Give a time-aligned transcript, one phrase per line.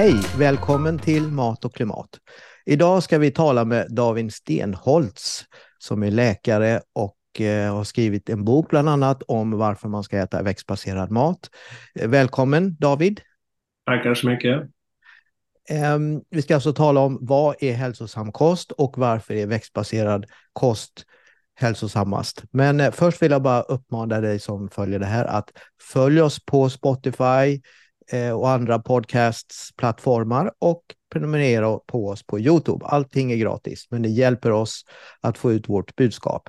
[0.00, 0.22] Hej!
[0.38, 2.08] Välkommen till Mat och klimat.
[2.66, 5.44] Idag ska vi tala med David Stenholtz
[5.78, 10.18] som är läkare och eh, har skrivit en bok bland annat om varför man ska
[10.18, 11.50] äta växtbaserad mat.
[11.94, 13.20] Eh, välkommen David!
[13.86, 14.62] Tackar så mycket!
[15.68, 21.04] Ehm, vi ska alltså tala om vad är hälsosam kost och varför är växtbaserad kost
[21.54, 22.44] hälsosammast.
[22.50, 25.50] Men eh, först vill jag bara uppmana dig som följer det här att
[25.92, 27.60] följ oss på Spotify,
[28.12, 30.82] Eh, och andra podcastplattformar och
[31.12, 32.86] prenumerera på oss på Youtube.
[32.86, 34.84] Allting är gratis, men det hjälper oss
[35.20, 36.48] att få ut vårt budskap.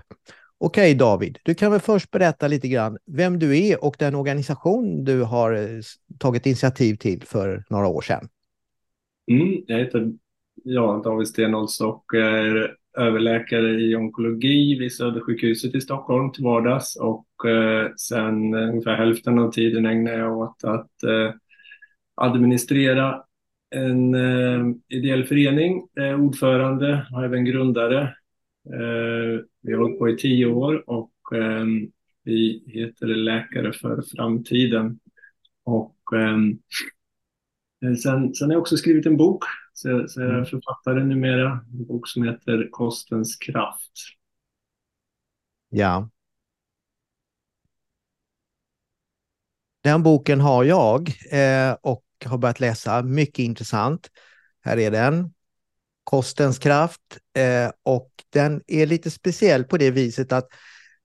[0.57, 5.03] Okej David, du kan väl först berätta lite grann vem du är och den organisation
[5.03, 5.81] du har eh,
[6.19, 8.27] tagit initiativ till för några år sedan.
[9.31, 10.11] Mm, jag heter
[10.63, 17.49] ja, David Stenholtz och är överläkare i onkologi vid Södersjukhuset i Stockholm till vardags och
[17.49, 21.33] eh, sen ungefär hälften av tiden ägnar jag åt att eh,
[22.21, 23.23] administrera
[23.75, 28.01] en eh, ideell förening, eh, ordförande och även grundare.
[28.65, 31.65] Eh, vi har hållit på i tio år och eh,
[32.23, 34.99] vi heter Läkare för framtiden.
[35.63, 36.37] Och eh,
[37.95, 40.45] sen, sen har jag också skrivit en bok, så, så jag är mm.
[40.45, 43.91] författare numera, en bok som heter Kostens kraft.
[45.69, 46.09] Ja,
[49.83, 53.03] Den boken har jag eh, och har börjat läsa.
[53.03, 54.07] Mycket intressant.
[54.63, 55.33] Här är den.
[56.03, 57.01] Kostens kraft.
[57.37, 60.47] Eh, och den är lite speciell på det viset att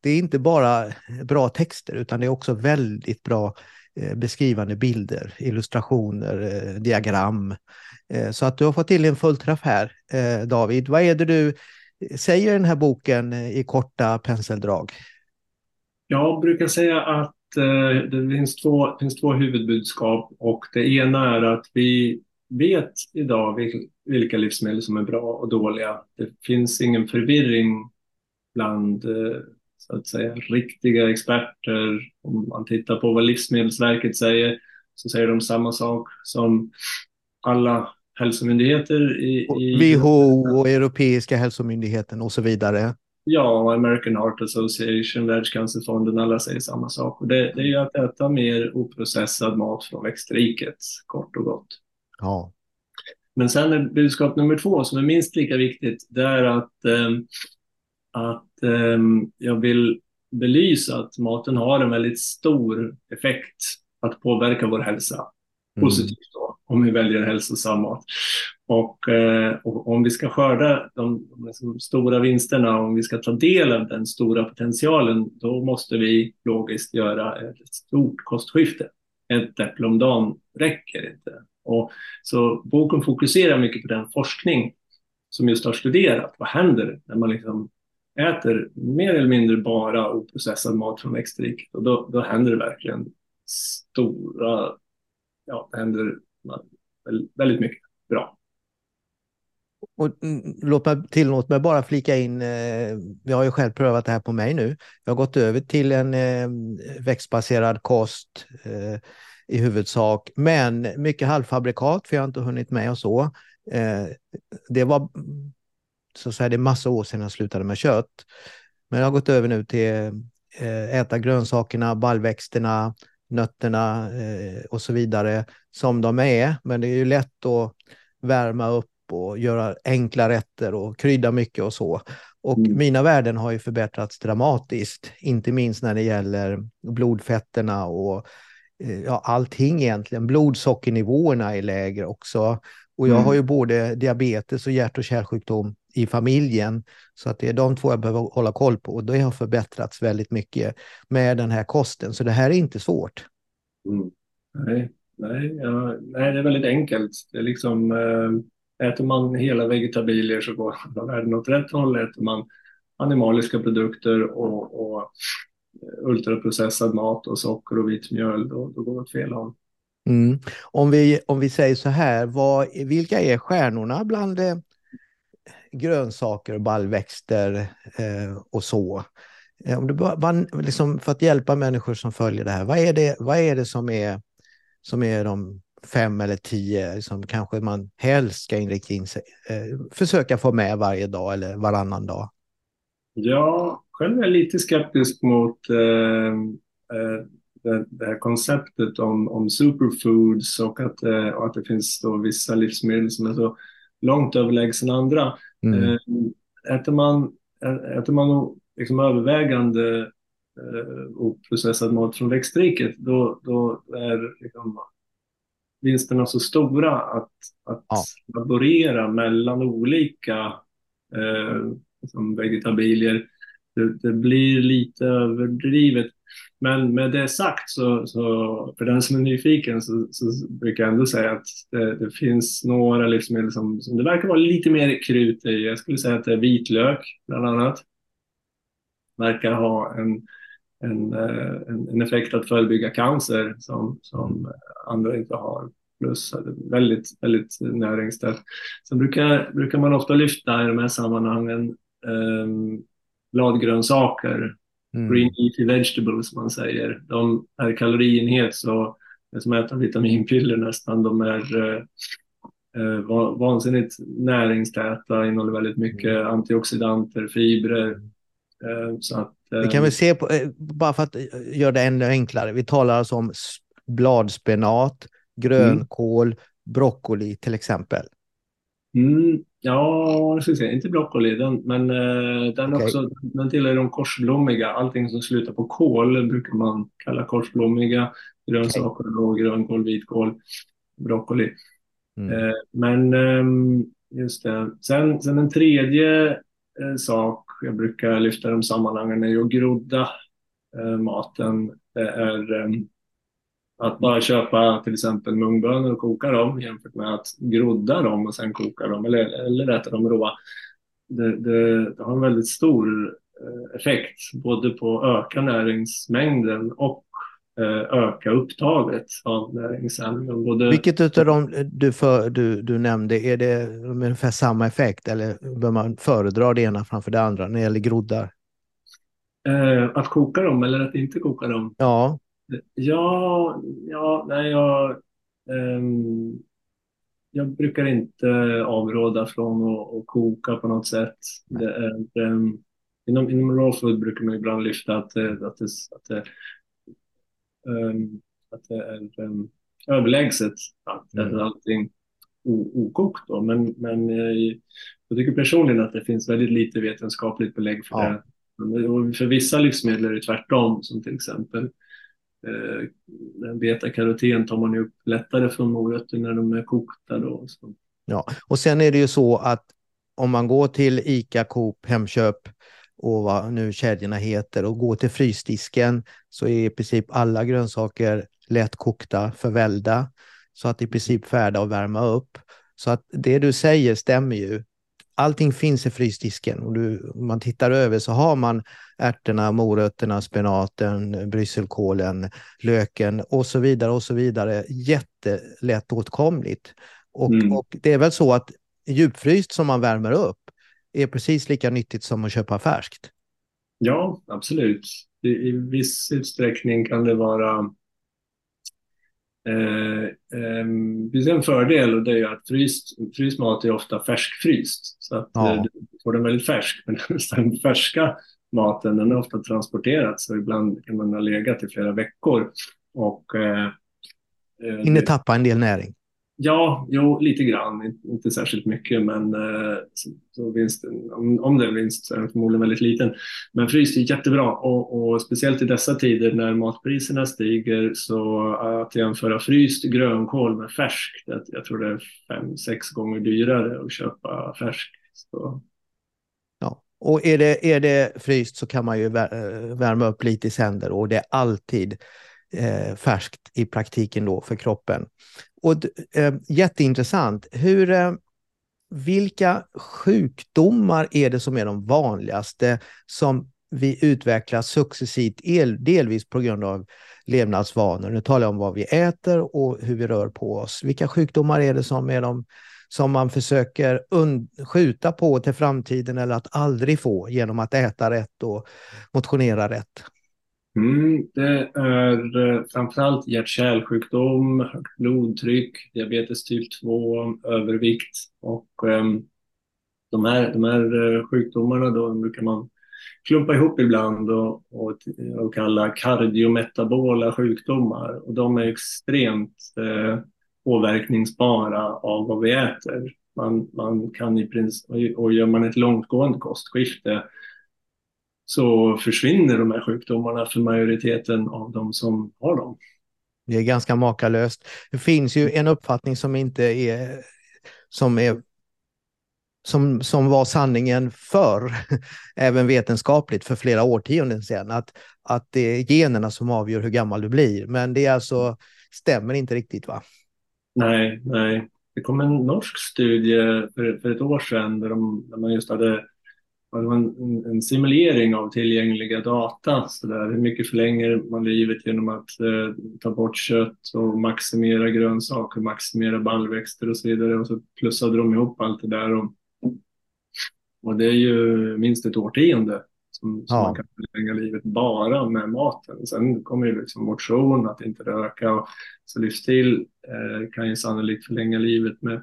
[0.00, 0.92] det är inte bara
[1.24, 3.54] bra texter utan det är också väldigt bra
[4.00, 7.54] eh, beskrivande bilder, illustrationer, eh, diagram.
[8.08, 10.88] Eh, så att du har fått till en fullträff här, eh, David.
[10.88, 11.54] Vad är det du
[12.16, 14.92] säger i den här boken eh, i korta penseldrag?
[16.06, 21.42] Jag brukar säga att Eh, det finns två, finns två huvudbudskap och det ena är
[21.42, 23.58] att vi vet idag
[24.04, 26.00] vilka livsmedel som är bra och dåliga.
[26.16, 27.90] Det finns ingen förvirring
[28.54, 29.40] bland eh,
[29.78, 32.00] så att säga riktiga experter.
[32.22, 34.58] Om man tittar på vad Livsmedelsverket säger
[34.94, 36.70] så säger de samma sak som
[37.40, 42.94] alla hälsomyndigheter i, i WHO och Europeiska hälsomyndigheten och så vidare.
[43.28, 47.20] Ja, American Heart Association, Världscancerfonden, alla säger samma sak.
[47.20, 50.76] Och det, det är ju att äta mer oprocessad mat från växtriket,
[51.06, 51.66] kort och gott.
[52.18, 52.52] Ja.
[53.34, 57.10] Men sen är budskap nummer två, som är minst lika viktigt, det är att, eh,
[58.12, 58.98] att eh,
[59.38, 60.00] jag vill
[60.30, 63.56] belysa att maten har en väldigt stor effekt
[64.00, 65.14] att påverka vår hälsa.
[65.76, 65.86] Mm.
[65.86, 68.04] Positivt då, om vi väljer hälsosam mat.
[68.68, 73.18] Och, eh, och, om vi ska skörda de, de liksom stora vinsterna, om vi ska
[73.18, 78.88] ta del av den stora potentialen, då måste vi logiskt göra ett stort kostskifte.
[79.34, 81.32] Ett äpple om dagen räcker inte.
[81.64, 81.90] Och,
[82.22, 84.74] så boken fokuserar mycket på den forskning
[85.30, 87.68] som just har studerat vad händer när man liksom
[88.20, 91.68] äter mer eller mindre bara oprocessad mat från växtriket.
[91.74, 93.06] Och då, då händer det verkligen
[93.46, 94.72] stora,
[95.44, 96.14] ja, det händer
[97.34, 98.36] väldigt mycket bra.
[99.96, 104.04] Och mm, låt mig, tillåt mig bara flika in, eh, jag har ju själv prövat
[104.04, 104.76] det här på mig nu.
[105.04, 106.48] Jag har gått över till en eh,
[107.04, 109.00] växtbaserad kost eh,
[109.48, 113.22] i huvudsak, men mycket halvfabrikat för jag har inte hunnit med och så.
[113.70, 114.06] Eh,
[114.68, 115.08] det var
[116.16, 118.24] så att säga, det är massa år sedan jag slutade med kött.
[118.90, 119.88] Men jag har gått över nu till
[120.58, 122.94] eh, äta grönsakerna, baljväxterna,
[123.28, 126.56] nötterna eh, och så vidare som de är.
[126.64, 127.72] Men det är ju lätt att
[128.22, 132.00] värma upp och göra enkla rätter och krydda mycket och så.
[132.42, 132.76] Och mm.
[132.78, 138.26] mina värden har ju förbättrats dramatiskt, inte minst när det gäller blodfetterna och
[138.84, 140.26] eh, ja, allting egentligen.
[140.26, 142.60] Blodsockernivåerna är lägre också.
[142.96, 143.24] Och jag mm.
[143.24, 146.84] har ju både diabetes och hjärt och kärlsjukdom i familjen.
[147.14, 150.02] Så att det är de två jag behöver hålla koll på och det har förbättrats
[150.02, 150.74] väldigt mycket
[151.08, 152.12] med den här kosten.
[152.14, 153.26] Så det här är inte svårt.
[153.88, 154.10] Mm.
[154.54, 157.12] Nej, nej, ja, nej, det är väldigt enkelt.
[157.32, 158.46] Det är liksom eh
[158.78, 160.76] Äter man hela vegetabilier så går
[161.06, 161.96] världen åt rätt håll.
[161.96, 162.48] Äter man
[162.96, 165.10] animaliska produkter och, och
[166.02, 169.54] ultraprocessad mat och socker och vitt mjöl, då, då går det åt fel håll.
[170.06, 170.38] Mm.
[170.62, 174.56] Om, vi, om vi säger så här, vad, vilka är stjärnorna bland eh,
[175.72, 177.54] grönsaker, baljväxter
[177.98, 179.04] eh, och så?
[179.64, 180.32] Eh, om du bara,
[180.62, 183.64] liksom, för att hjälpa människor som följer det här, vad är det, vad är det
[183.64, 184.20] som, är,
[184.82, 185.62] som är de
[185.92, 190.78] fem eller tio som kanske man helst ska inrikta in sig, eh, försöka få med
[190.78, 192.30] varje dag eller varannan dag?
[193.14, 196.32] Ja, själv är jag lite skeptisk mot eh,
[196.96, 197.26] eh
[197.66, 202.16] det, det här konceptet om, om superfoods och att, eh, och att det finns då
[202.16, 203.56] vissa livsmedel som är så
[204.00, 205.32] långt överlägsna andra.
[205.62, 205.84] Mm.
[205.84, 207.32] Eh, äter man,
[207.98, 210.00] äter man liksom övervägande
[210.60, 214.78] eh, oprocessad mat från växtriket, då, då är liksom
[215.80, 217.32] vinsterna så stora att,
[217.64, 218.04] att ja.
[218.34, 220.54] laborera mellan olika
[221.14, 221.72] eh,
[222.02, 223.26] liksom vegetabilier,
[223.74, 226.06] det, det, blir lite överdrivet.
[226.60, 230.92] Men med det sagt så, så för den som är nyfiken så, så brukar jag
[230.92, 235.02] ändå säga att det, det, finns några livsmedel som, som det verkar vara lite mer
[235.02, 235.64] krut i.
[235.66, 237.82] Jag skulle säga att det är vitlök bland annat.
[239.16, 240.22] Verkar ha en,
[240.80, 244.52] en, eh, en, en effekt att förebygga cancer som, som
[244.86, 245.70] andra inte har.
[246.00, 246.34] Plus
[246.70, 248.36] väldigt, väldigt näringstätt.
[248.88, 251.68] Sen brukar, brukar man ofta lyfta i de här sammanhangen
[252.06, 252.46] eh,
[253.32, 254.54] bladgrönsaker
[254.94, 255.12] Mm.
[255.12, 257.02] Green leafy vegetables man säger.
[257.08, 258.96] De är kalorienhet så
[259.38, 261.02] som äta vitaminpiller nästan.
[261.02, 261.82] De är eh,
[262.76, 263.00] eh
[263.38, 266.26] vansinnigt näringstäta, innehåller väldigt mycket mm.
[266.26, 267.90] antioxidanter, fibrer.
[268.64, 271.16] Eh, så att, eh, vi kan väl se på, eh, bara för att
[271.52, 272.52] göra det ännu enklare.
[272.52, 273.32] Vi talar alltså om
[273.86, 275.06] bladspenat,
[275.36, 276.38] grönkål, mm.
[276.64, 278.06] broccoli till exempel.
[278.96, 282.86] Mm, ja, ska säga, inte broccoli, den, men uh, den, okay.
[282.86, 284.70] också, den tillhör de korsblommiga.
[284.70, 288.12] Allting som slutar på kål brukar man kalla korsblommiga.
[288.50, 289.44] Grönsaker, okay.
[289.44, 290.34] grönkål, vitkål,
[290.96, 291.50] broccoli.
[292.16, 292.32] Mm.
[292.32, 294.70] Uh, men um, just det.
[294.80, 296.30] Sen, sen en tredje
[296.82, 300.08] uh, sak jag brukar lyfta i de sammanhangen är ju att grodda
[300.98, 301.72] maten.
[301.94, 302.88] Det är um,
[303.78, 308.34] att bara köpa till exempel mungbönor och koka dem jämfört med att grodda dem och
[308.34, 310.30] sen koka dem eller, eller äta dem råa.
[311.08, 313.06] Det, det, det har en väldigt stor
[313.40, 317.04] eh, effekt både på att öka näringsmängden och
[317.60, 320.44] eh, öka upptaget av näringsämnen.
[320.44, 320.70] Både...
[320.70, 325.70] Vilket av dem du, för, du, du nämnde, är det ungefär samma effekt eller bör
[325.70, 328.30] man föredra det ena framför det andra när det gäller groddar?
[329.48, 331.74] Eh, att koka dem eller att inte koka dem?
[331.78, 332.18] Ja.
[332.74, 335.02] Ja, ja, nej, jag,
[335.50, 336.42] um,
[337.30, 338.28] jag brukar inte
[338.66, 341.16] avråda från att, att koka på något sätt.
[341.46, 342.62] Det är, um,
[343.06, 346.22] inom, inom raw food brukar man ibland lyfta att, att, det, att, det,
[347.70, 348.20] um,
[348.50, 349.50] att det är um,
[349.88, 351.38] överlägset att mm.
[351.38, 351.90] allting
[352.74, 353.28] okokt.
[353.28, 353.42] Då.
[353.42, 354.08] Men, men
[355.08, 358.08] jag tycker personligen att det finns väldigt lite vetenskapligt belägg för ja.
[358.08, 358.22] det.
[359.18, 361.70] För vissa livsmedel är det tvärtom, som till exempel
[362.46, 367.18] eh, betakaroten tar man ju upp lättare från morötter när de är kokta.
[367.18, 367.74] Då, så.
[368.04, 369.64] Ja, och sen är det ju så att
[370.14, 372.48] om man går till ICA, Coop, Hemköp
[372.98, 378.26] och vad nu kedjorna heter och går till frysdisken så är i princip alla grönsaker
[378.48, 380.10] lättkokta, förvällda
[380.52, 382.38] så att i princip färdiga att värma upp.
[382.74, 384.64] Så att det du säger stämmer ju
[385.16, 388.62] allting finns i frysdisken och du, man tittar över så har man
[388.98, 392.30] ärtorna, morötterna, spenaten, brysselkålen,
[392.62, 394.64] löken och så vidare och så vidare.
[394.68, 396.74] Jättelätt åtkomligt.
[397.12, 397.52] Och, mm.
[397.52, 398.50] och det är väl så att
[398.86, 400.38] djupfryst som man värmer upp
[400.92, 403.10] är precis lika nyttigt som att köpa färskt.
[403.78, 404.86] Ja, absolut.
[405.22, 407.70] I, i viss utsträckning kan det vara
[409.46, 414.96] det finns en fördel och det är att fryst, fryst mat är ofta färskfryst.
[415.02, 415.54] Så att ja.
[415.54, 415.70] eh, du
[416.04, 416.82] får den väldigt färsk.
[416.86, 416.98] Men
[417.36, 418.16] den färska
[418.52, 422.52] maten den är ofta transporterad så ibland kan man ha legat i flera veckor.
[422.94, 423.66] Och, eh,
[424.62, 425.94] eh Hinner tappa en del näring.
[426.38, 427.98] Ja, jo, lite grann.
[428.04, 432.18] Inte särskilt mycket, men eh, så, så vinsten, om, om det är vinst så är
[432.18, 433.14] den förmodligen väldigt liten.
[433.52, 438.80] Men fryst är jättebra och, och speciellt i dessa tider när matpriserna stiger så eh,
[438.80, 443.84] att jämföra fryst grönkål med färskt, jag, jag tror det är fem, sex gånger dyrare
[443.84, 444.90] att köpa färsk.
[445.12, 445.62] Så.
[446.58, 450.46] Ja, och är det, är det fryst så kan man ju eh, värma upp lite
[450.46, 451.96] i sänder och det är alltid
[452.52, 455.06] eh, färskt i praktiken då för kroppen.
[455.62, 455.74] Och
[456.14, 457.46] eh, jätteintressant.
[457.52, 458.12] Hur, eh,
[458.90, 465.40] vilka sjukdomar är det som är de vanligaste som vi utvecklar successivt,
[465.78, 466.86] delvis på grund av
[467.26, 468.10] levnadsvanor.
[468.10, 470.80] Nu talar jag om vad vi äter och hur vi rör på oss.
[470.84, 472.44] Vilka sjukdomar är det som är de
[472.88, 474.00] som man försöker
[474.64, 478.66] skjuta på till framtiden eller att aldrig få genom att äta rätt och
[479.12, 480.04] motionera rätt?
[480.76, 489.28] Mm, det är eh, framförallt hjärt-kärlsjukdom, högt blodtryck, diabetes typ 2, övervikt och um,
[490.10, 492.68] de här, de här eh, sjukdomarna då brukar man
[493.28, 494.98] klumpa ihop ibland och, och,
[495.38, 498.28] och kalla kardiometabola sjukdomar.
[498.28, 500.18] Och de är extremt eh,
[500.64, 503.12] påverkningsbara av vad vi äter.
[503.36, 507.22] Man, man kan i princip, och gör man ett långtgående kostskifte
[508.46, 512.78] så försvinner de här sjukdomarna för majoriteten av de som har dem.
[513.46, 514.68] Det är ganska makalöst.
[514.90, 517.20] Det finns ju en uppfattning som inte är
[517.88, 518.42] som är
[519.66, 521.72] som, som var sanningen förr,
[522.36, 527.20] även vetenskapligt för flera årtionden sedan, att, att det är generna som avgör hur gammal
[527.20, 527.66] du blir.
[527.66, 528.56] Men det alltså,
[528.92, 530.02] stämmer inte riktigt va?
[530.74, 531.68] Nej, nej.
[531.94, 533.36] Det kom en norsk studie
[533.74, 536.04] för, för ett år sedan där, de, där man just hade
[536.72, 539.88] en, en, simulering av tillgängliga data.
[539.88, 544.90] Så där, hur mycket förlänger man livet genom att eh, ta bort kött och maximera
[544.90, 547.38] grönsaker, maximera baljväxter och så vidare.
[547.38, 549.14] Och så plussade de ihop allt det där.
[549.14, 549.32] Och,
[550.82, 553.62] och det är ju minst ett årtionde som, som ja.
[553.62, 556.06] man kan förlänga livet bara med maten.
[556.06, 558.68] Sen kommer ju liksom motion, att inte röka och
[559.04, 562.22] så livsstil eh, kan ju sannolikt förlänga livet med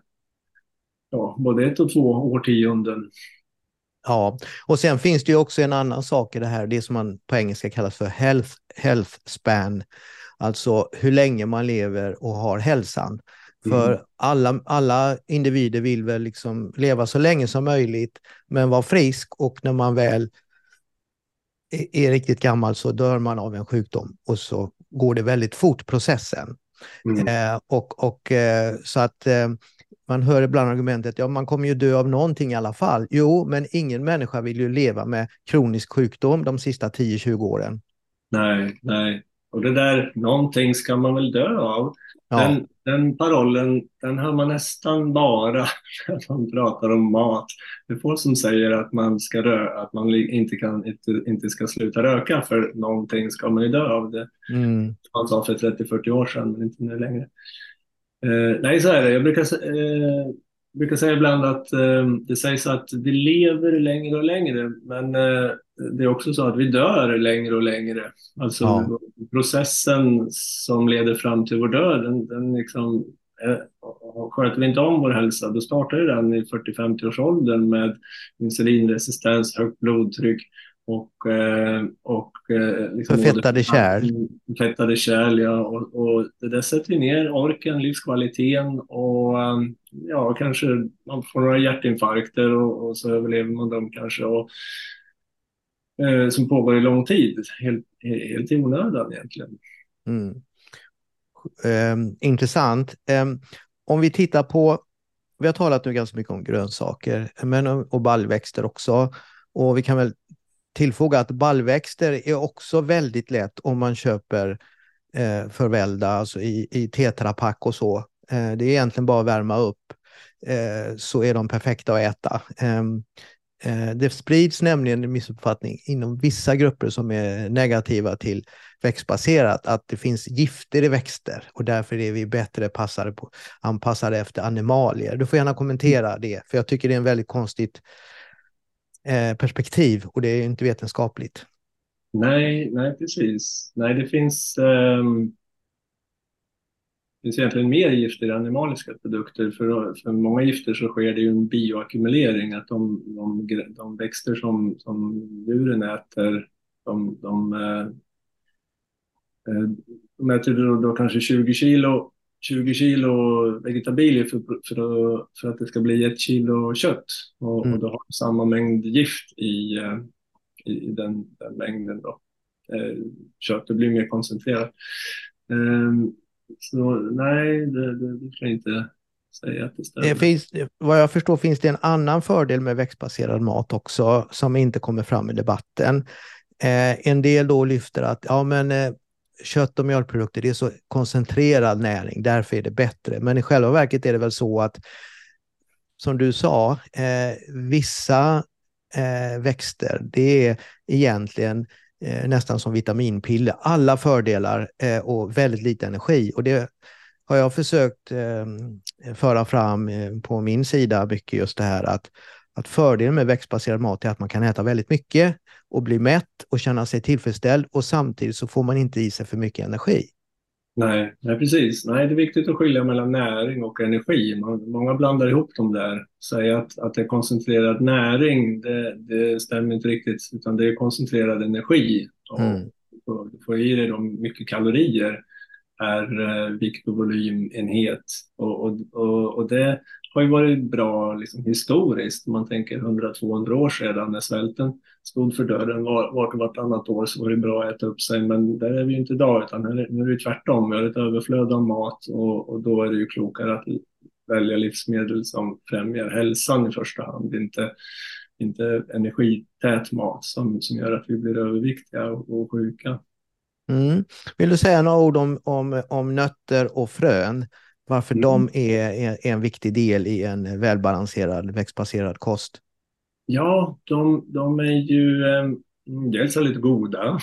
[1.10, 3.12] ja, både ett och två årtionden.
[4.04, 6.94] Ja, och sen finns det ju också en annan sak i det här, det som
[6.94, 9.84] man på engelska kallar för health, health span.
[10.38, 13.20] Alltså hur länge man lever och har hälsan.
[13.64, 14.06] För mm.
[14.18, 19.60] alla, alla individer vill väl liksom leva så länge som möjligt, men vara frisk och
[19.64, 20.30] när man väl
[21.72, 25.56] är, är riktigt gammal så dör man av en sjukdom och så går det väldigt
[25.56, 26.58] fort processen.
[27.06, 27.28] Mm.
[27.28, 29.50] Eh, och, och, eh, så att eh,
[30.14, 33.08] man hör ibland argumentet, ja man kommer ju dö av någonting i alla fall.
[33.10, 37.82] Jo, men ingen människa vill ju leva med kronisk sjukdom de sista 10-20 åren.
[38.32, 39.24] Nej, nej.
[39.52, 41.94] Och det där, någonting ska man väl dö av.
[42.30, 42.38] Ja.
[42.38, 45.66] Den, den parollen, den hör man nästan bara
[46.08, 47.46] när man pratar om mat.
[47.88, 51.50] Det är få som säger att man, ska rö att man inte, kan, inte, inte
[51.50, 54.28] ska sluta röka för någonting ska man ju dö av det.
[54.54, 54.96] Mm.
[55.16, 57.28] Man sa för 30-40 år sedan, men inte nu längre.
[58.24, 59.12] Eh, nej, så är det.
[59.12, 60.28] Jag brukar, eh,
[60.74, 65.52] brukar säga ibland att eh, det sägs att vi lever längre och längre, men eh,
[65.92, 68.04] det är också så att vi dör längre och längre.
[68.40, 69.00] Alltså ja.
[69.32, 73.06] processen som leder fram till vår död, den, den liksom,
[73.46, 73.58] eh,
[74.32, 77.98] sköter vi inte om vår hälsa, då startar den i 40-50-årsåldern med
[78.40, 80.42] insulinresistens, högt blodtryck,
[80.86, 84.04] och, eh, och eh, liksom Förfettade kärl.
[84.48, 85.60] Förfettade kärl, ja.
[85.60, 90.68] Och, och det där sätter ner orken, livskvaliteten och um, ja, kanske
[91.06, 94.26] man får några hjärtinfarkter och, och så överlever man dem kanske.
[94.26, 94.50] Och,
[96.02, 99.58] eh, som pågår i lång tid, helt, helt i onödan egentligen.
[100.08, 100.36] Mm.
[101.94, 102.96] Um, intressant.
[103.22, 103.42] Um,
[103.86, 104.80] om vi tittar på,
[105.40, 109.14] vi har talat nu ganska mycket om grönsaker men, och baljväxter också.
[109.54, 110.14] Och vi kan väl
[110.74, 114.58] tillfoga att baljväxter är också väldigt lätt om man köper
[115.14, 117.98] eh, förvälda, alltså i, i tetrapack och så.
[118.32, 119.94] Eh, det är egentligen bara att värma upp
[120.48, 122.42] eh, så är de perfekta att äta.
[122.58, 123.04] Ehm,
[123.64, 128.46] eh, det sprids nämligen en missuppfattning inom vissa grupper som är negativa till
[128.82, 133.30] växtbaserat att det finns gifter i växter och därför är vi bättre passade på,
[133.62, 135.18] anpassade efter animalier.
[135.18, 137.82] Du får gärna kommentera det, för jag tycker det är en väldigt konstigt
[139.06, 141.46] Eh, perspektiv och det är inte vetenskapligt.
[142.14, 143.72] Nej, nej precis.
[143.76, 145.26] Nej, det finns, um,
[147.22, 149.52] det finns egentligen mer gifter i animaliska produkter.
[149.52, 154.36] För, för många gifter så sker det ju en bioackumulering, att de, de, de växter
[154.36, 156.48] som, som djuren äter,
[156.86, 157.90] de, de, uh,
[160.18, 162.13] de äter då, då kanske 20 kilo
[162.44, 167.06] 20 kilo vegetabilier för, för, för att det ska bli ett kilo kött.
[167.40, 167.74] Och, mm.
[167.74, 170.00] och då har du samma mängd gift i, eh,
[170.66, 172.02] i, i den, den, mängden.
[172.02, 172.20] Då.
[172.74, 172.98] Eh,
[173.40, 174.72] köttet blir mer koncentrerat.
[175.52, 176.10] Eh,
[176.60, 178.90] så nej, det, det, det kan jag inte
[179.42, 180.08] säga att det stämmer.
[180.08, 184.56] Det finns, vad jag förstår finns det en annan fördel med växtbaserad mat också som
[184.56, 186.06] inte kommer fram i debatten.
[186.64, 188.94] Eh, en del då lyfter att ja, men, eh,
[189.44, 193.20] kött och mjölkprodukter, det är så koncentrerad näring, därför är det bättre.
[193.20, 194.80] Men i själva verket är det väl så att,
[195.98, 198.44] som du sa, eh, vissa
[198.96, 201.66] eh, växter, det är egentligen
[202.06, 203.56] eh, nästan som vitaminpiller.
[203.60, 206.32] Alla fördelar eh, och väldigt lite energi.
[206.36, 206.70] Och det
[207.26, 208.46] har jag försökt eh,
[209.16, 212.10] föra fram eh, på min sida mycket, just det här att
[212.56, 215.36] att fördelen med växtbaserad mat är att man kan äta väldigt mycket
[215.74, 219.26] och bli mätt och känna sig tillfredsställd och samtidigt så får man inte i sig
[219.26, 220.04] för mycket energi.
[220.76, 221.86] Nej, nej, precis.
[221.86, 224.36] Nej, det är viktigt att skilja mellan näring och energi.
[224.40, 226.06] Man, många blandar ihop dem där.
[226.30, 230.76] Säga att, att det är koncentrerad näring, det, det stämmer inte riktigt, utan det är
[230.76, 232.08] koncentrerad energi.
[232.40, 232.70] Mm.
[233.06, 235.20] Och, du får i dig de mycket kalorier
[235.80, 238.04] per eh, vikt och volymenhet.
[238.38, 239.82] Och, och, och, och det
[240.14, 242.28] har ju varit bra liksom, historiskt.
[242.28, 247.24] Man tänker 100-200 år sedan när svälten stod för dörren vart och vartannat år så
[247.24, 248.22] var det bra att äta upp sig.
[248.22, 250.70] Men där är vi ju inte idag utan nu är det tvärtom.
[250.70, 253.66] Vi har ett överflöd av mat och, och då är det ju klokare att
[254.28, 257.36] välja livsmedel som främjar hälsan i första hand.
[257.36, 257.72] Inte,
[258.40, 263.00] inte energität mat som, som gör att vi blir överviktiga och, och sjuka.
[263.70, 264.04] Mm.
[264.38, 267.46] Vill du säga några ord om, om, om nötter och frön?
[267.86, 268.22] Varför mm.
[268.22, 272.62] de är, är, en viktig del i en välbalanserad växtbaserad kost?
[273.26, 275.50] Ja, de, de är ju eh,
[276.12, 277.20] dels lite goda.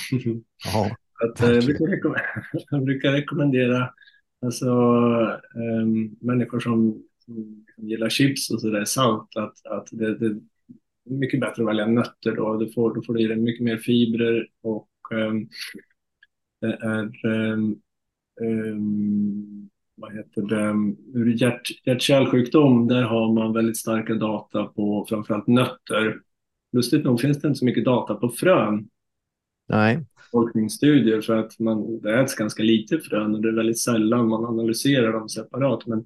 [0.72, 0.90] Ja,
[1.24, 2.22] att, eh, jag, brukar
[2.70, 3.90] jag brukar rekommendera
[4.42, 4.66] alltså,
[5.54, 5.86] eh,
[6.20, 10.40] människor som, som gillar chips och sådär salt att, att det, det, är
[11.04, 12.56] mycket bättre att välja nötter då.
[12.56, 15.48] Du får, du får i dig mycket mer fibrer och um,
[16.60, 17.80] det är um,
[18.40, 25.46] um, vad heter det, ur hjärt, hjärt-kärlsjukdom, där har man väldigt starka data på framförallt
[25.46, 26.20] nötter.
[26.72, 28.88] Lustigt nog finns det inte så mycket data på frön.
[29.68, 30.06] Nej.
[30.30, 34.44] Forskningsstudier för att man, det äts ganska lite frön och det är väldigt sällan man
[34.44, 35.86] analyserar dem separat.
[35.86, 36.04] Men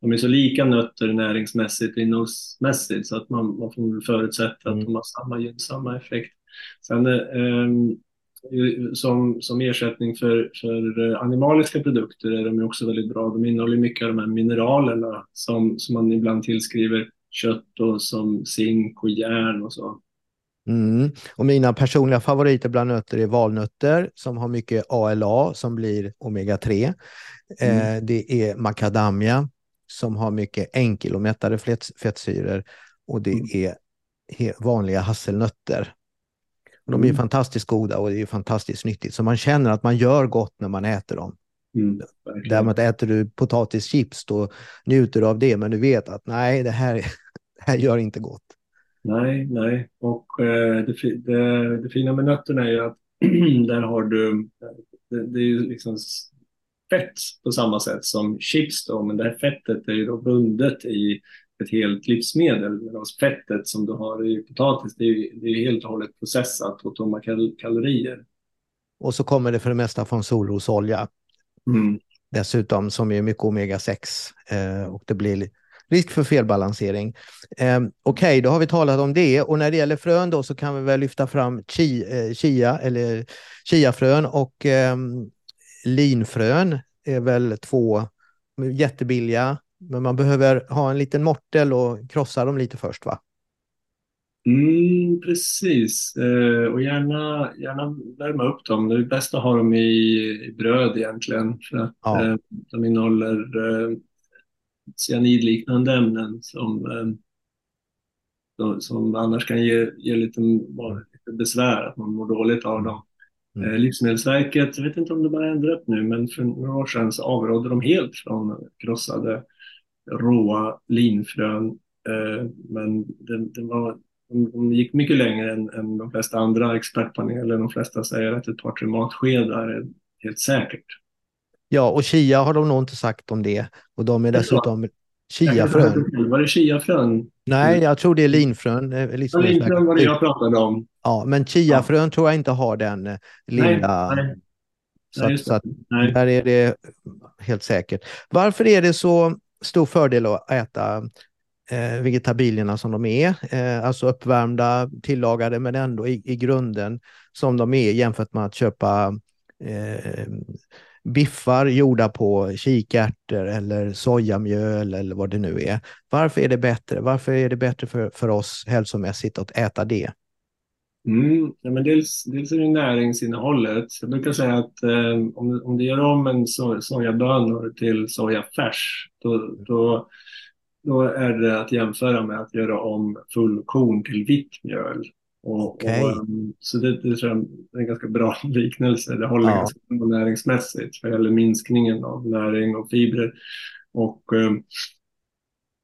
[0.00, 4.74] de är så lika nötter näringsmässigt och innehållsmässigt så att man, man får förutsätta att
[4.74, 4.84] mm.
[4.84, 6.34] de har samma gynnsamma effekt.
[6.86, 7.96] Sen eh,
[8.92, 13.28] som, som ersättning för, för eh, animaliska produkter är de också väldigt bra.
[13.28, 18.46] De innehåller mycket av de här mineralerna som, som man ibland tillskriver kött och som
[18.46, 20.00] zink och järn och så.
[20.68, 21.10] Mm.
[21.36, 26.94] Och mina personliga favoriter bland nötter är valnötter som har mycket ALA som blir omega-3.
[27.60, 27.96] Mm.
[27.96, 29.48] Eh, det är macadamia
[29.86, 31.58] som har mycket enkel och mättade
[32.02, 32.64] fettsyror
[33.06, 33.46] och det mm.
[33.52, 35.94] är vanliga hasselnötter
[36.86, 37.16] de är mm.
[37.16, 39.14] fantastiskt goda och det är fantastiskt nyttigt.
[39.14, 41.36] Så man känner att man gör gott när man äter dem.
[41.74, 42.00] Mm,
[42.48, 44.48] Däremot äter du potatischips då
[44.86, 46.94] njuter du av det, men du vet att nej, det här,
[47.56, 48.42] det här gör inte gott.
[49.02, 49.88] Nej, nej.
[50.00, 52.98] Och eh, det, det, det, fina med nötterna är ju att
[53.68, 54.48] där har du,
[55.10, 55.96] det, det är ju liksom
[56.90, 57.12] fett
[57.44, 61.20] på samma sätt som chips då, men det här fettet är ju då bundet i
[61.62, 62.82] ett helt livsmedel.
[62.82, 66.82] Medan fettet som du har i potatis, det är, det är helt och hållet processat
[66.82, 68.24] och tomma kal kalorier.
[69.00, 71.08] Och så kommer det för det mesta från solrosolja.
[71.66, 72.00] Mm.
[72.30, 73.98] Dessutom som är mycket omega-6
[74.50, 75.48] eh, och det blir
[75.90, 77.14] risk för felbalansering.
[77.58, 80.42] Eh, Okej, okay, då har vi talat om det och när det gäller frön då
[80.42, 83.26] så kan vi väl lyfta fram chi, eh, chia eller
[83.64, 84.96] chiafrön och eh,
[85.84, 88.02] linfrön är väl två
[88.72, 89.58] jättebilliga
[89.90, 93.20] men man behöver ha en liten mortel och krossa dem lite först va?
[94.46, 98.88] Mm, precis, eh, och gärna, gärna värma upp dem.
[98.88, 99.80] Det är bäst att ha dem i,
[100.48, 101.58] i bröd egentligen.
[101.70, 102.24] För att ja.
[102.24, 103.96] eh, de innehåller eh,
[104.96, 112.28] cyanidliknande ämnen som, eh, som annars kan ge, ge lite, lite besvär, att man mår
[112.28, 113.02] dåligt av dem.
[113.56, 113.80] Mm.
[113.80, 117.22] Livsmedelsverket, jag vet inte om det bara ändrat nu, men för några år sedan så
[117.22, 119.42] avrådde de helt från krossade
[120.10, 121.66] råa linfrön.
[122.08, 123.96] Eh, men det, det var,
[124.52, 127.58] de, gick mycket längre än, än de flesta andra expertpaneler.
[127.58, 129.84] De flesta säger att ett par, tre matskedar är
[130.18, 130.86] helt säkert.
[131.68, 133.66] Ja, och chia har de nog inte sagt om det.
[133.96, 134.88] Och de är dessutom
[135.32, 136.30] chiafrön.
[136.30, 137.26] Var det chiafrön?
[137.46, 138.92] Nej, jag tror det är linfrön.
[138.92, 140.86] Eh, linfrön var det jag pratade om.
[141.04, 142.10] Ja, men chiafrön ja.
[142.10, 144.14] tror jag inte har den eh, lilla...
[144.14, 144.36] Nej, nej.
[145.10, 145.62] Så, att, så att
[146.14, 146.76] där är det
[147.38, 148.00] helt säkert.
[148.30, 151.02] Varför är det så stor fördel att äta
[151.70, 157.00] eh, vegetabilierna som de är, eh, alltså uppvärmda, tillagade men ändå i, i grunden
[157.32, 159.18] som de är jämfört med att köpa
[159.64, 160.26] eh,
[161.04, 165.80] biffar gjorda på kikärtor eller sojamjöl eller vad det nu är.
[166.10, 167.00] Varför är det bättre?
[167.00, 170.10] Varför är det bättre för, för oss hälsomässigt att äta det?
[171.06, 173.86] Mm, ja, men dels, dels är det näringsinnehållet.
[174.00, 179.08] Jag brukar säga att eh, om, om du gör om en so sojabönor till sojafärs,
[179.22, 180.08] då, då,
[180.84, 185.04] då är det att jämföra med att göra om fullkorn till vitt mjöl.
[185.42, 186.02] Och, okay.
[186.02, 189.14] och, ehm, så det, det tror jag är en ganska bra liknelse.
[189.14, 189.56] Det håller ja.
[189.56, 193.32] ganska bra näringsmässigt vad gäller minskningen av näring och fibrer.
[193.92, 194.62] Och, ehm,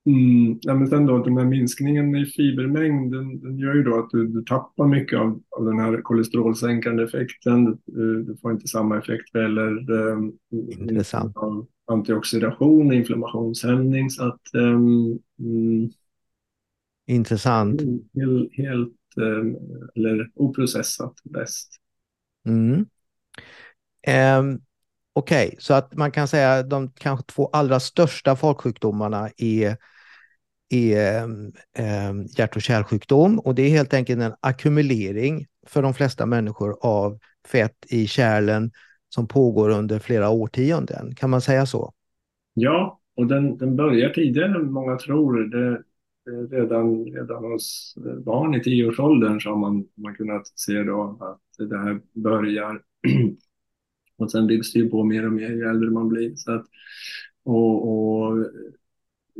[0.06, 3.98] Mm, ja, men sen då den här minskningen i fibermängd, den, den gör ju då
[3.98, 7.78] att du, du tappar mycket av, av den här kolesterolsänkande effekten.
[7.86, 11.36] Du, du får inte samma effekt um, Intressant.
[11.36, 14.10] av antioxidation inflammationshämning.
[14.10, 15.90] Så att, mm,
[17.06, 17.80] Intressant.
[18.14, 19.56] helt, helt um,
[19.94, 21.76] eller oprocessat bäst.
[22.46, 22.86] Mm.
[24.38, 24.60] Um,
[25.12, 29.76] Okej, så att man kan säga att de kanske två allra största folksjukdomarna är,
[30.70, 31.22] är
[31.78, 36.76] eh, hjärt och kärlsjukdom och det är helt enkelt en ackumulering för de flesta människor
[36.80, 38.70] av fett i kärlen
[39.08, 41.14] som pågår under flera årtionden.
[41.14, 41.92] Kan man säga så?
[42.54, 45.38] Ja, och den, den börjar tidigare än många tror.
[45.38, 45.82] Det,
[46.24, 51.18] det redan, redan hos eh, barn i tioårsåldern så har man, man kunnat se då
[51.20, 52.80] att det här börjar
[54.20, 56.32] Och sen byggs det ju på mer och mer ju äldre man blir.
[56.36, 56.66] Så att,
[57.44, 58.46] och, och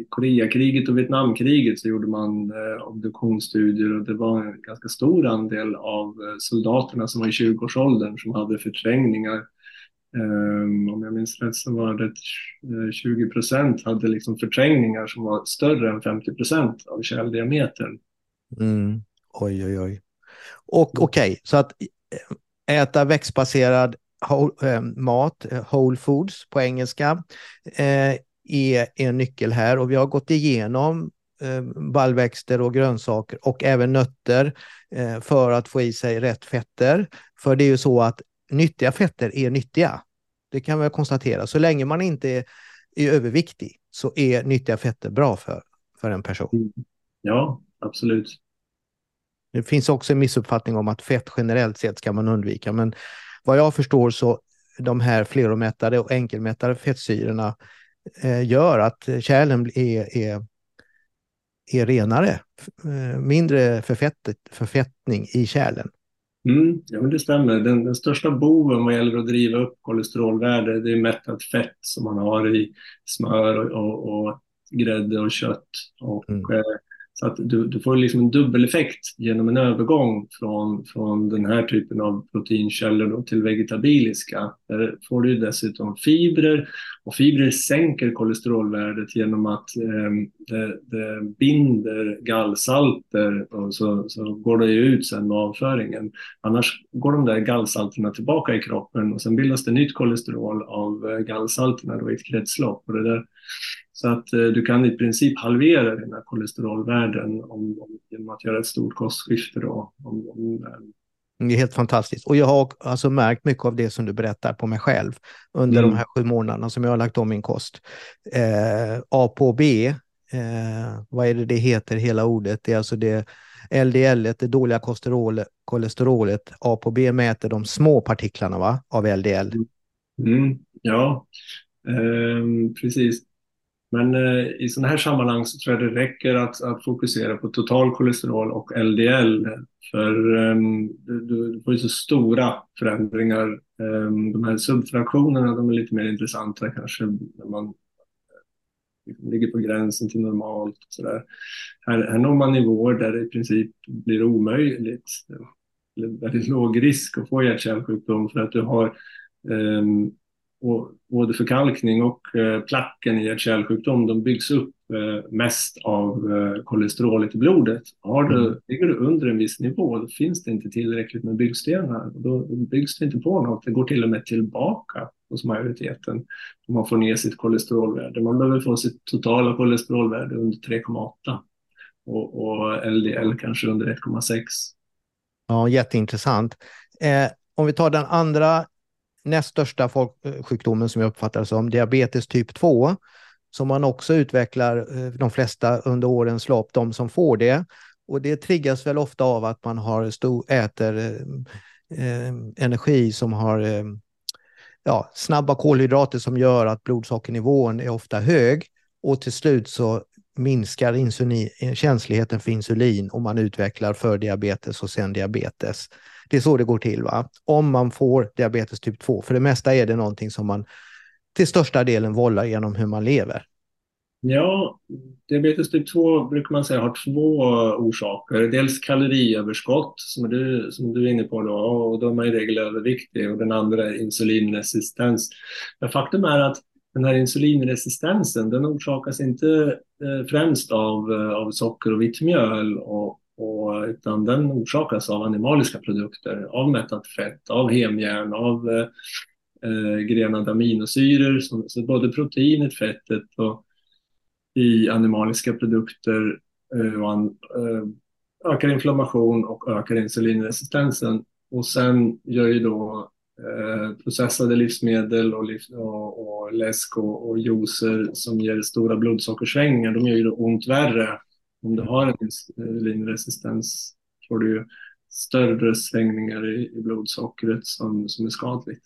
[0.00, 5.26] i Koreakriget och Vietnamkriget så gjorde man eh, obduktionsstudier och det var en ganska stor
[5.26, 9.42] andel av eh, soldaterna som var i 20-årsåldern som hade förträngningar.
[10.16, 15.24] Um, om jag minns rätt så var det eh, 20 procent hade liksom förträngningar som
[15.24, 17.98] var större än 50 procent av kärldiametern.
[18.60, 19.02] Mm.
[19.32, 20.00] Oj, oj, oj.
[20.66, 21.72] Och okej, okay, så att
[22.66, 23.96] eh, äta växtbaserad
[24.28, 27.24] whole, eh, mat, whole foods på engelska,
[27.76, 28.14] eh,
[28.54, 31.10] är en nyckel här och vi har gått igenom
[31.92, 34.54] baljväxter och grönsaker och även nötter
[35.20, 37.08] för att få i sig rätt fetter.
[37.42, 40.02] För det är ju så att nyttiga fetter är nyttiga.
[40.50, 41.46] Det kan vi konstatera.
[41.46, 42.44] Så länge man inte är,
[42.96, 45.62] är överviktig så är nyttiga fetter bra för,
[46.00, 46.48] för en person.
[46.52, 46.72] Mm.
[47.22, 48.40] Ja, absolut.
[49.52, 52.94] Det finns också en missuppfattning om att fett generellt sett ska man undvika, men
[53.44, 54.40] vad jag förstår så
[54.78, 57.54] de här fleromättade och enkelmättade fettsyrorna eh,
[58.44, 60.46] gör att kärlen är, är,
[61.72, 62.40] är renare,
[62.84, 65.88] eh, mindre förfettet, förfettning i kärlen.
[66.48, 67.60] Mm, ja, men det stämmer.
[67.60, 72.04] Den, den, största boven vad gäller att driva upp kolesterolvärde det är mättat fett som
[72.04, 72.72] man har i
[73.04, 75.68] smör och, och, och grädde och kött.
[76.00, 76.40] Och, mm.
[76.52, 76.60] eh,
[77.20, 81.62] så att du, du får liksom en dubbeleffekt genom en övergång från, från den här
[81.62, 84.52] typen av proteinkällor till vegetabiliska.
[84.68, 86.68] Där får du dessutom fibrer
[87.04, 90.10] och fibrer sänker kolesterolvärdet genom att eh,
[90.46, 96.12] det, det, binder gallsalter och så, så går det ut sen med avföringen.
[96.40, 101.10] Annars går de där gallsalterna tillbaka i kroppen och sen bildas det nytt kolesterol av
[101.10, 102.84] eh, gallsalterna gallsalterna i ett kretslopp.
[102.86, 103.24] Och det där
[104.00, 108.58] så att eh, du kan i princip halvera dina kolesterolvärden om, om, genom att göra
[108.58, 109.60] ett stort kostskifte.
[109.60, 110.64] Då, om, om,
[111.38, 112.26] det är helt fantastiskt.
[112.26, 115.12] Och jag har alltså märkt mycket av det som du berättar på mig själv
[115.52, 115.90] under mm.
[115.90, 117.80] de här sju månaderna som jag har lagt om min kost.
[118.32, 119.86] Eh, A på B,
[120.32, 122.60] eh, vad är det det heter, hela ordet?
[122.62, 123.28] Det är alltså det
[123.70, 126.52] LDL, det dåliga kolesterol, kolesterolet.
[126.60, 128.82] A på B mäter de små partiklarna va?
[128.88, 129.52] av LDL.
[130.26, 130.58] Mm.
[130.82, 131.26] Ja,
[131.88, 133.29] eh, precis.
[133.92, 137.48] Men eh, i sådana här sammanhang så tror jag det räcker att, att fokusera på
[137.48, 139.46] total kolesterol och LDL.
[139.90, 143.60] För um, du, du, får ju så stora förändringar.
[143.78, 147.72] Um, de här subfraktionerna de är lite mer intressanta kanske när man eh,
[149.06, 150.76] liksom ligger på gränsen till normalt.
[150.76, 151.24] Och så där.
[151.86, 155.10] Här, här når man nivåer där det i princip blir omöjligt.
[155.96, 158.96] Eller väldigt låg risk att få hjärt-kärlsjukdom för att du har
[159.48, 160.12] um,
[160.60, 166.62] och både förkalkning och eh, placken i hjärt-kärlsjukdom de byggs upp eh, mest av eh,
[166.62, 167.82] kolesterolet i blodet.
[168.00, 168.58] Har du, mm.
[168.68, 172.10] Ligger du under en viss nivå då finns det inte tillräckligt med byggstenar.
[172.14, 173.64] Då byggs det inte på något.
[173.64, 176.26] Det går till och med tillbaka hos majoriteten
[176.68, 178.20] om man får ner sitt kolesterolvärde.
[178.20, 181.38] Man behöver få sitt totala kolesterolvärde under 3,8
[182.06, 184.42] och, och LDL kanske under 1,6.
[185.48, 186.56] Ja, jätteintressant.
[187.00, 188.64] Eh, om vi tar den andra
[189.24, 192.96] näst största folksjukdomen eh, som jag uppfattar som, diabetes typ 2,
[193.50, 197.64] som man också utvecklar, eh, de flesta under årens lopp, de som får det.
[198.08, 201.10] Och det triggas väl ofta av att man har stor, äter eh,
[201.98, 203.84] eh energi som har eh,
[204.84, 208.66] ja, snabba kolhydrater som gör att blodsockernivån är ofta hög
[209.02, 210.02] och till slut så
[210.36, 215.88] minskar insulin, känsligheten för insulin och man utvecklar för diabetes och sen diabetes.
[216.30, 217.28] Det är så det går till, va?
[217.44, 219.22] om man får diabetes typ 2.
[219.22, 220.64] För det mesta är det någonting som man
[221.36, 223.42] till största delen vållar genom hur man lever.
[224.22, 224.80] Ja,
[225.28, 227.38] diabetes typ 2 brukar man säga har två
[227.78, 228.40] orsaker.
[228.40, 232.30] Dels kaloriöverskott som du, som du är inne på då, och då är man i
[232.30, 235.30] regel överviktig och den andra är insulinresistens.
[235.80, 236.56] Men faktum är att
[236.94, 242.78] den här insulinresistensen, den orsakas inte eh, främst av, eh, av socker och vitt mjöl,
[242.78, 243.20] och,
[243.86, 248.86] utan den orsakas av animaliska produkter, av mättat fett, av hemjärn, av eh,
[249.70, 253.64] eh grenade aminosyror, så, så både proteinet, fettet och
[254.54, 256.38] i animaliska produkter
[256.74, 261.24] eh, och an, eh, ökar inflammation och ökar insulinresistensen.
[261.50, 267.38] Och sen gör ju då Eh, processade livsmedel och, liv, och, och läsk och, och
[267.38, 271.18] juicer som ger stora blodsockersvängningar, de gör ju ont värre.
[271.62, 274.64] Om du har en insulinresistens eh, får du ju
[275.10, 278.84] större svängningar i, i blodsockret som, som är skadligt.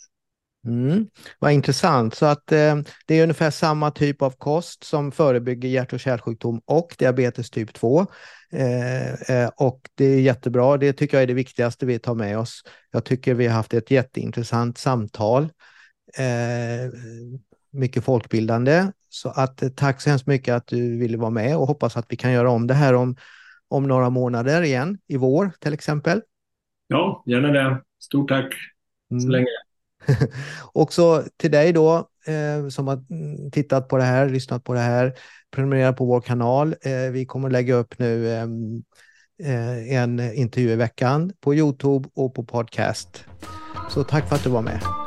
[0.67, 1.07] Mm,
[1.39, 2.15] vad intressant.
[2.15, 6.61] Så att eh, det är ungefär samma typ av kost som förebygger hjärt och kärlsjukdom
[6.65, 8.07] och diabetes typ 2.
[8.53, 10.77] Eh, eh, och det är jättebra.
[10.77, 12.63] Det tycker jag är det viktigaste vi tar med oss.
[12.91, 15.43] Jag tycker vi har haft ett jätteintressant samtal.
[16.19, 16.93] Eh,
[17.71, 18.87] mycket folkbildande.
[19.15, 22.07] Så att eh, tack så hemskt mycket att du ville vara med och hoppas att
[22.09, 23.17] vi kan göra om det här om,
[23.69, 26.23] om några månader igen, i vår till exempel.
[26.89, 27.83] Ja, gärna det.
[28.01, 28.55] Stort tack
[29.09, 29.31] så mm.
[29.31, 29.47] länge.
[30.73, 31.97] Också till dig då
[32.27, 33.05] eh, som har
[33.51, 35.13] tittat på det här, lyssnat på det här,
[35.51, 36.75] prenumerera på vår kanal.
[36.83, 38.83] Eh, vi kommer lägga upp nu ehm,
[39.43, 43.25] eh, en intervju i veckan på Youtube och på podcast.
[43.91, 45.04] Så tack för att du var med.